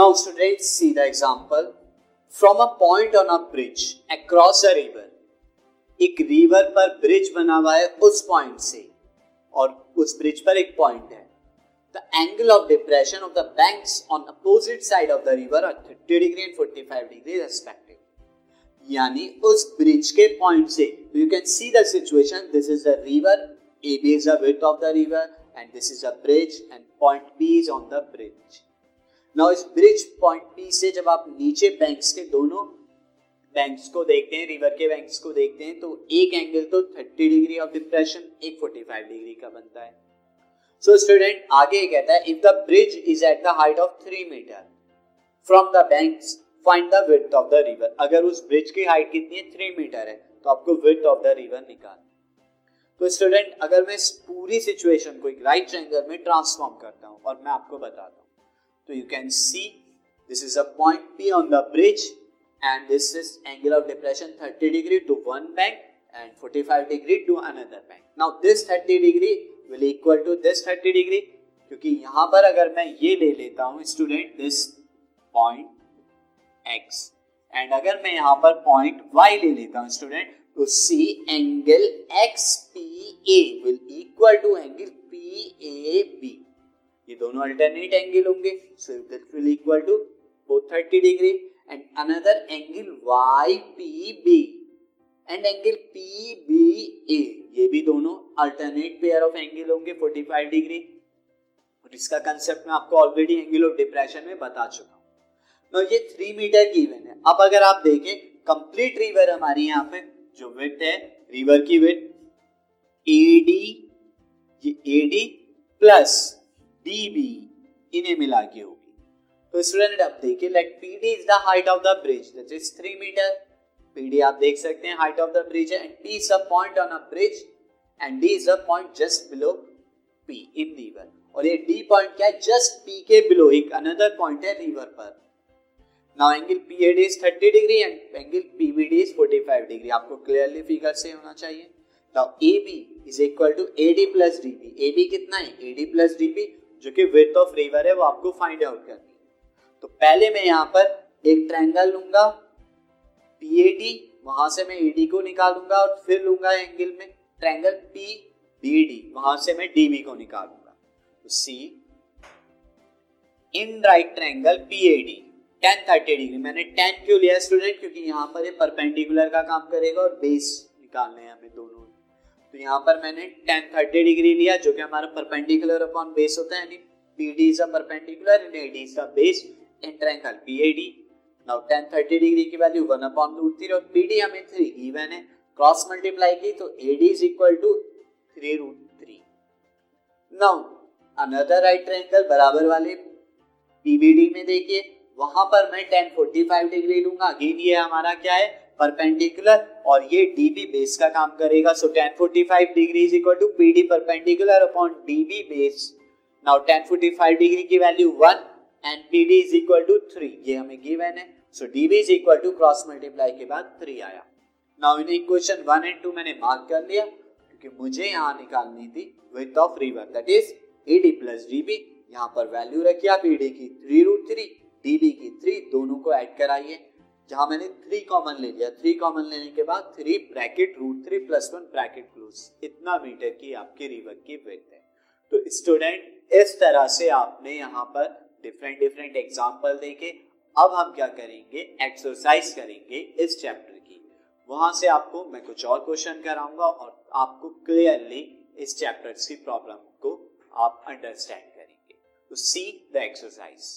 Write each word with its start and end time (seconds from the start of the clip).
Now, 0.00 0.12
students, 0.14 0.70
see 0.70 0.94
the 0.94 1.06
example. 1.06 1.74
From 2.34 2.58
a 2.58 2.74
point 2.78 3.14
on 3.14 3.28
a 3.28 3.38
bridge, 3.46 3.82
across 4.08 4.60
a 4.64 4.74
river. 4.74 5.02
एक 6.00 6.20
river 6.20 6.68
पर 6.76 6.94
bridge 7.00 7.30
बना 7.34 7.56
हुआ 7.56 7.74
है 7.76 7.88
उस 8.02 8.20
पॉइंट 8.28 8.60
से। 8.60 8.80
और 9.54 9.74
उस 9.96 10.16
ब्रिज 10.18 10.40
पर 10.46 10.56
एक 10.56 10.74
पॉइंट 10.76 11.12
है। 11.12 11.26
The 11.94 12.02
angle 12.14 12.50
of 12.50 12.68
depression 12.68 13.18
of 13.18 13.32
the 13.32 13.44
banks 13.58 14.06
on 14.10 14.24
opposite 14.28 14.82
side 14.82 15.10
of 15.10 15.24
the 15.24 15.34
river 15.42 15.64
are 15.64 15.74
30 15.90 16.18
degree 16.20 16.42
and 16.42 16.56
45 16.60 17.10
degree 17.10 17.38
respective 17.40 17.96
यानी 18.88 19.28
उस 19.44 19.66
ब्रिज 19.80 20.10
के 20.20 20.26
पॉइंट 20.38 20.68
से 20.78 20.86
you 21.16 21.28
can 21.30 21.44
see 21.56 21.70
the 21.76 21.84
situation 21.92 22.48
this 22.52 22.70
is 22.70 22.88
the 22.88 22.96
river 23.04 23.46
A 23.84 24.00
B 24.02 24.14
is 24.14 24.30
the 24.30 24.40
width 24.42 24.64
of 24.72 24.80
the 24.80 24.94
river 24.94 25.36
and 25.56 25.72
this 25.72 25.92
is 25.92 26.06
a 26.06 26.16
bridge 26.24 26.60
and 26.72 26.82
point 27.00 27.30
B 27.38 27.58
is 27.58 27.70
on 27.70 27.88
the 27.92 28.04
bridge 28.12 28.62
now 29.36 29.50
इस 29.50 29.62
bridge 29.74 30.02
point 30.20 30.42
P 30.54 30.70
से 30.72 30.90
जब 30.90 31.08
आप 31.08 31.24
नीचे 31.28 31.68
banks 31.70 32.12
के 32.12 32.20
दोनों 32.20 32.64
banks 33.54 33.88
को 33.88 34.04
देखते 34.04 34.36
हैं 34.36 34.46
रिवर 34.48 34.70
के 34.70 34.88
बैंक्स 34.88 35.18
को 35.18 35.32
देखते 35.32 35.64
हैं 35.64 35.78
तो 35.80 35.90
एक 36.12 36.34
एंगल 36.34 36.64
तो 36.64 36.80
30 36.94 37.28
डिग्री 37.28 37.58
ऑफ़ 37.58 37.72
डिप्रेशन 37.72 38.24
एक 38.44 38.58
45 38.60 39.08
डिग्री 39.08 39.34
का 39.34 39.48
बनता 39.48 39.82
है। 39.82 39.92
सो 40.84 40.92
so, 40.92 40.98
स्टूडेंट 40.98 41.46
आगे 41.52 41.86
कहता 41.86 42.14
है 42.14 42.24
if 42.24 42.38
the 42.38 42.54
bridge 42.66 42.96
is 43.06 43.24
at 43.24 43.42
the 43.44 43.54
height 43.58 43.78
of 43.78 44.04
three 44.04 44.24
metre 44.30 44.68
from 45.48 45.70
the 45.72 45.86
banks 45.90 46.36
find 46.66 46.90
the 46.94 47.04
width 47.10 47.34
of 47.34 47.50
the 47.50 47.64
river 47.66 47.96
अगर 48.00 48.24
उस 48.24 48.46
ब्रिज 48.48 48.70
की 48.70 48.84
हाइट 48.84 49.12
कितनी 49.12 49.36
है? 49.36 49.50
थ्री 49.52 49.74
मीटर 49.78 50.08
है 50.08 50.16
तो 50.44 50.50
आपको 50.50 50.74
विड्थ 50.86 51.04
ऑफ़ 51.06 51.22
द 51.22 51.34
रिवर 51.38 51.60
निकाल। 51.68 51.98
तो 53.00 53.08
स्टूडेंट 53.08 53.54
अगर 53.62 53.86
मैं 53.86 53.94
इस 53.94 54.10
पूरी 54.28 54.60
सिचुएशन 54.60 55.18
को 55.18 55.28
एक 55.28 55.42
राइट 55.44 55.68
ट्रायंगल 55.68 56.06
में 56.08 56.22
ट्रांसफॉर्म 56.24 56.74
करता 56.82 57.08
हूँ 57.08 57.20
और 57.22 57.40
मैं 57.44 57.52
आपको 57.52 57.78
बताता 57.78 58.02
हूँ। 58.02 58.28
So 58.89 58.93
you 58.93 59.05
can 59.05 59.31
see 59.31 59.81
this 60.29 60.43
is 60.43 60.57
a 60.57 60.63
point 60.63 61.17
P 61.17 61.31
on 61.31 61.49
the 61.49 61.67
bridge 61.73 62.01
and 62.61 62.87
this 62.87 63.13
is 63.15 63.39
angle 63.45 63.73
of 63.73 63.87
depression 63.87 64.33
30 64.39 64.71
degree 64.71 64.99
to 65.07 65.15
one 65.23 65.55
bank 65.55 65.79
and 66.13 66.31
45 66.35 66.89
degree 66.89 67.25
to 67.25 67.37
another 67.37 67.81
bank. 67.87 68.03
Now 68.17 68.37
this 68.41 68.65
30 68.65 68.99
degree 68.99 69.47
will 69.69 69.83
equal 69.83 70.17
to 70.25 70.39
this 70.41 70.65
30 70.65 70.93
degree 70.93 71.23
क्योंकि 71.71 71.89
यहाँ 71.89 72.25
पर 72.31 72.43
अगर 72.43 72.73
मैं 72.75 72.85
ये 73.01 73.15
ले 73.15 73.31
लेता 73.37 73.63
हूँ 73.63 73.83
student 73.83 74.35
this 74.37 74.65
point 75.35 75.67
x 76.65 76.99
and 77.53 77.73
अगर 77.73 78.01
मैं 78.03 78.13
यहाँ 78.13 78.35
पर 78.43 78.53
पॉइंट 78.65 79.01
y 79.17 79.29
ले 79.43 79.51
लेता 79.53 79.79
हूँ 79.79 79.89
स्टूडेंट 79.89 80.35
तो 80.57 80.65
C 80.71 81.09
angle 81.29 81.83
X 82.23 82.55
P 82.73 82.83
A 83.29 83.39
will 83.63 83.79
equal 83.99 84.37
to 84.43 84.55
angle 84.57 84.85
P 84.85 85.39
A 85.61 86.03
B 86.08 86.08
ये 86.08 86.08
दोनों 87.20 87.42
अल्टरनेट 87.42 87.94
एंगल 87.94 88.26
होंगे। 88.26 88.58
So 88.78 88.92
that 88.92 89.26
will 89.34 89.48
equal 89.52 89.80
to 89.82 89.96
both 90.50 90.68
30 90.72 91.00
degree 91.02 91.30
and 91.70 91.82
another 91.98 92.46
angle 92.50 92.90
Y 93.04 93.56
P 93.76 94.12
B 94.24 94.38
and 95.28 95.46
angle 95.46 95.74
P 95.94 96.34
B 96.48 96.64
A 97.10 97.18
ये 97.58 97.66
भी 97.68 97.80
दोनों 97.82 98.14
alternate 98.42 99.00
pair 99.00 99.22
of 99.22 99.36
angle 99.36 99.70
होंगे 99.70 99.92
45 100.00 100.50
degree 100.50 100.78
और 101.84 101.94
इसका 101.94 102.18
concept 102.24 102.66
मैं 102.66 102.74
आपको 102.74 102.96
ऑलरेडी 102.96 103.34
एंगल 103.36 103.64
ऑफ़ 103.64 103.76
डिप्रेशन 103.76 104.26
में 104.26 104.38
बता 104.38 104.66
चुका 104.68 104.94
हूँ। 105.74 105.84
ये 105.84 105.98
थ्री 106.10 106.32
मीटर 106.36 106.72
गिवन 106.72 107.06
है। 107.08 107.14
अब 107.28 107.42
अगर 107.42 107.62
आप 107.62 107.82
देखें 107.84 108.16
कंप्लीट 108.48 108.98
रिवर 108.98 109.30
हमारी 109.30 109.66
यहाँ 109.66 109.84
पे 109.92 110.00
जो 110.38 110.48
विथ 110.58 110.82
है 110.82 110.96
रिवर 111.34 111.60
की 111.64 111.78
विथ 111.78 112.08
एडी 113.06 113.62
ये 114.64 114.70
एडी 114.96 115.24
प्लस 115.82 116.16
dB 116.86 117.24
इन्हें 117.92 118.16
मिला 118.18 118.40
के 118.42 118.60
होगी। 118.60 118.76
तो 119.54 119.62
स्टूडेंट 119.62 120.00
अब 120.00 120.18
देखिए 120.22 120.48
let 120.48 120.80
PD 120.82 121.04
is 121.04 121.26
the 121.26 121.38
height 121.46 121.68
of 121.68 121.80
the 121.82 121.96
bridge 122.02 122.26
that 122.36 122.52
is 122.52 122.70
3 122.76 122.98
metre 123.00 123.30
PD 123.96 124.22
आप 124.22 124.34
देख 124.34 124.58
सकते 124.58 124.88
हैं 124.88 124.96
height 124.96 125.20
of 125.20 125.30
the 125.30 125.44
bridge 125.48 125.72
and 125.72 125.90
P 126.04 126.10
is 126.16 126.32
a 126.32 126.36
point 126.50 126.78
on 126.78 126.88
a 126.88 126.98
bridge 127.10 127.44
and 128.00 128.22
D 128.22 128.28
is 128.30 128.50
a 128.50 128.54
point 128.66 128.94
just 128.96 129.30
below 129.30 129.52
P 130.28 130.36
in 130.56 130.74
river 130.78 131.10
और 131.34 131.46
ये 131.46 131.56
D 131.70 131.80
point 131.88 132.16
क्या 132.16 132.26
है? 132.26 132.38
Just 132.38 132.78
P 132.86 133.00
के 133.08 133.20
below 133.28 133.50
एक 133.50 133.72
अनदर 133.72 134.16
पॉइंट 134.18 134.44
है 134.44 134.52
रिवर 134.58 134.84
पर। 134.98 135.18
Now 136.18 136.32
angle 136.32 136.60
PAD 136.70 136.98
is 136.98 137.18
30 137.20 137.52
degree 137.52 137.76
and 137.76 137.98
angle 138.16 138.42
PBD 138.60 139.02
is 139.02 139.12
45 139.14 139.68
degree 139.68 139.90
आपको 139.90 140.16
clearly 140.16 140.62
figure 140.62 140.92
से 140.92 141.12
होना 141.12 141.32
चाहिए। 141.32 141.68
Now 142.14 142.26
AB 142.42 142.78
is 143.08 143.22
equal 143.22 143.52
to 143.52 143.62
AD 143.62 144.06
plus 144.12 144.40
DB 144.46 144.72
AB 144.86 145.08
कितना 145.10 145.36
है? 145.36 145.58
AD 145.58 145.90
प्लस 145.92 146.16
DB 146.18 146.46
जो 146.84 146.90
कि 146.90 147.04
विथ 147.06 147.36
ऑफ़ 147.36 147.54
रिवर 147.56 147.86
है, 147.86 147.94
वो 147.94 148.02
आपको 148.02 148.30
फाइंड 148.32 148.64
आउट 148.64 148.86
करनी 148.86 149.08
तो 149.82 149.88
पहले 149.88 150.30
मैं 150.30 150.44
यहाँ 150.44 150.64
पर 150.74 150.84
एक 151.24 151.46
ट्रायंगल 151.48 151.92
लूँगा 151.92 152.28
पीएडी 153.42 153.92
वहाँ 154.26 154.48
से 154.50 154.64
मैं 154.64 154.76
ईडी 154.78 155.04
e 155.04 155.10
को 155.10 155.20
निकालूँगा 155.20 155.76
और 155.76 155.94
फिर 156.06 156.22
लूँगा 156.22 156.52
एंगल 156.52 156.92
में 156.98 157.08
ट्रायंगल 157.40 157.70
पी 157.94 158.06
बी 158.64 158.84
डी 158.84 159.12
वहाँ 159.14 159.36
से 159.36 159.54
मैं 159.54 159.68
डीबी 159.68 159.98
को 159.98 160.14
निकालूँगा। 160.14 160.76
तो 161.24 161.28
see 161.28 161.56
in 163.54 163.80
right 163.84 164.14
triangle 164.14 164.58
PAD 164.70 165.14
tan 165.62 165.84
thirty 165.88 166.16
degree 166.16 166.36
मैंने 166.38 166.62
टेन 166.76 167.04
क्यों 167.06 167.20
लिया 167.20 167.38
स्टूडेंट 167.38 167.80
क्योंकि 167.80 168.00
यहाँ 168.00 168.26
पर 168.34 168.44
ये 168.44 168.50
परपेंडिकुलर 168.60 169.28
का 169.28 169.42
काम 169.44 169.68
करेगा 169.70 170.02
और 170.02 170.18
बेस 170.22 170.50
निकालने 170.80 171.22
हैं 171.22 171.32
हमें 171.32 171.50
दोनों। 171.50 171.86
तो 172.54 172.58
यहाँ 172.58 172.78
पर 172.86 173.00
मैंने 173.02 173.26
टेन 173.46 173.70
थर्टी 173.74 174.02
डिग्री 174.04 174.32
लिया, 174.34 174.56
जो 174.56 174.72
कि 174.72 174.80
हमारा 174.82 175.06
परपेंडिकुलर 175.16 175.82
अपॉन 175.82 176.12
बेस 176.12 176.36
होता 176.38 176.56
है, 176.56 176.62
यानी 176.62 176.76
P 177.18 177.30
D 177.32 177.48
is 177.48 177.62
a 177.62 177.66
perpendicular 177.68 178.44
and 178.44 178.54
A 178.56 178.66
D 178.68 178.82
is 178.82 178.96
the 178.96 179.12
base 179.16 179.44
in 179.82 179.90
triangle 179.92 180.32
P 180.46 180.58
A 180.60 180.72
D 180.72 180.88
now 181.48 181.60
tan 181.68 181.84
thirty 181.92 182.18
degree 182.18 182.44
की 182.44 182.56
value 182.56 182.84
one 182.86 183.02
upon 183.04 183.36
root 183.36 183.58
three 183.58 183.68
और 183.74 183.80
P 183.94 184.02
D 184.08 184.18
हमें 184.20 184.46
थ्री 184.46 184.64
गिवन 184.78 185.12
है 185.12 185.20
cross 185.58 185.86
multiply 185.90 186.34
की 186.36 186.52
तो 186.52 186.68
A 186.70 186.96
D 187.00 187.06
is 187.06 187.24
equal 187.24 187.56
to 187.62 187.74
three 188.36 188.56
root 188.56 189.02
three 189.02 189.20
now 190.32 190.58
another 191.18 191.62
right 191.62 191.84
triangle 191.84 192.28
बराबर 192.28 192.66
वाले 192.66 192.94
PBD 193.86 194.30
में 194.34 194.44
देखिए, 194.46 194.80
वहाँ 195.18 195.44
पर 195.46 195.70
मैं 195.72 195.84
टेन 195.90 196.08
फोर्टी 196.16 196.42
फाइव 196.44 196.68
डिग्री 196.70 197.00
लूँगा। 197.04 197.26
अगेन 197.26 197.58
ये 197.60 197.74
हमारा 197.76 198.12
क्या 198.16 198.34
है? 198.34 198.48
परपेंडिकुलर 198.80 199.66
और 199.86 200.08
ये 200.12 200.24
डीबी 200.36 200.64
बेस 200.72 200.96
का 200.96 201.08
काम 201.10 201.30
करेगा। 201.38 201.72
So 201.74 201.88
tan 201.90 202.14
forty 202.18 202.42
five 202.44 202.72
degree 202.74 203.04
is 203.04 203.14
equal 203.16 203.34
to 203.36 203.48
P 203.58 203.72
D 203.72 203.82
perpendicular 203.90 204.62
upon 204.62 204.92
DB 205.06 205.42
base 205.48 205.92
now 206.46 206.58
tan 206.66 206.82
forty 206.88 207.10
five 207.16 207.36
degree 207.38 207.62
की 207.64 207.78
value 207.78 208.10
one 208.20 208.44
and 208.84 209.02
P 209.10 209.24
D 209.24 209.40
is 209.40 209.54
equal 209.56 209.84
to 209.84 209.98
three 210.10 210.28
ये 210.46 210.56
हमें 210.56 210.78
given 210.82 211.18
है। 211.18 211.28
So 211.56 211.66
DB 211.68 211.96
is 211.98 212.10
equal 212.12 212.36
to 212.38 212.50
cross 212.52 212.84
multiply 212.88 213.30
के 213.32 213.44
बाद 213.46 213.64
three 213.80 213.98
आया। 214.00 214.24
Now 214.82 214.98
in 214.98 215.08
equation 215.14 215.64
one 215.66 215.84
and 215.84 216.02
two 216.02 216.12
मैंने 216.12 216.32
mark 216.42 216.66
कर 216.70 216.86
लिया, 216.88 217.04
क्योंकि 217.04 217.76
मुझे 217.80 218.04
यहाँ 218.04 218.34
निकालनी 218.34 218.86
थी 218.88 219.02
width 219.34 219.58
of 219.58 219.78
river 219.80 220.04
that 220.14 220.28
is 220.30 220.52
A 220.86 220.98
D 220.98 221.10
plus 221.20 221.46
D 221.50 221.62
B 221.62 221.74
यहाँ 222.12 222.32
पर 222.36 222.46
वैल्यू 222.52 222.82
रखी 222.82 223.08
आप 223.08 223.26
ई 223.26 223.34
डी 223.36 223.48
की 223.50 223.68
three 223.68 224.02
root 224.02 224.28
three 224.28 224.44
D 224.84 224.96
B 224.98 225.10
की 225.12 225.30
थ्री 225.40 225.52
दोनों 225.72 225.94
को 225.96 226.12
ऐड 226.14 226.36
कराइए। 226.36 226.78
जहाँ 227.30 227.46
मैंने 227.46 227.68
थ्री 227.80 228.00
कॉमन 228.04 228.40
ले 228.40 228.50
लिया। 228.52 228.68
थ्री 228.70 228.92
कॉमन 228.94 229.24
लेने 229.24 229.50
के 229.50 229.62
बाद 229.62 229.92
three 229.96 230.16
bracket 230.30 230.74
root 230.78 231.04
three 231.06 231.18
plus 231.26 231.50
one 231.54 231.60
bracket 231.72 232.08
close 232.14 232.40
इतना 232.64 232.96
मीटर 233.02 233.28
की 233.32 233.52
आपकी 233.54 233.88
रिवर 233.88 234.14
की 234.26 234.36
विड्थ 234.36 234.72
है। 234.72 234.82
तो 235.32 235.42
स्टूडेंट 235.50 236.32
इस 236.32 236.54
तरह 236.60 236.86
से 236.88 237.08
आपने 237.08 237.52
यहाँ 237.52 237.84
पर 237.94 238.08
डिफरेंट 238.44 238.78
डिफरेंट 238.80 239.16
एग्ज़ाम्पल 239.16 239.78
देखे। 239.78 240.10
अब 240.56 240.74
हम 240.74 240.92
क्या 240.94 241.06
करेंगे? 241.08 241.60
एक्सरसाइज 241.82 242.52
करेंगे 242.54 242.98
इस 243.18 243.40
चैप्टर 243.40 243.78
की। 243.78 244.00
वहाँ 244.50 244.72
से 244.72 244.86
आपको 244.88 245.24
मैं 245.24 245.44
कुछ 245.44 245.64
और 245.66 245.84
क्वेश्चन 245.84 246.20
कराऊँगा 246.22 246.64
और 246.64 247.10
आपको 247.16 247.48
क्लियरली 247.66 248.22
इस 248.58 248.76
चैप्टर 248.78 249.12
की 249.12 249.34
प्रॉब्लम 249.44 249.76
को 250.02 250.14
आप 250.56 250.84
अंडरस्टैंड 250.88 251.54
करेंगे। 251.54 251.94
तो 252.30 252.34
सी 252.36 252.90
द 252.94 253.02
एक्सरसाइज 253.02 253.70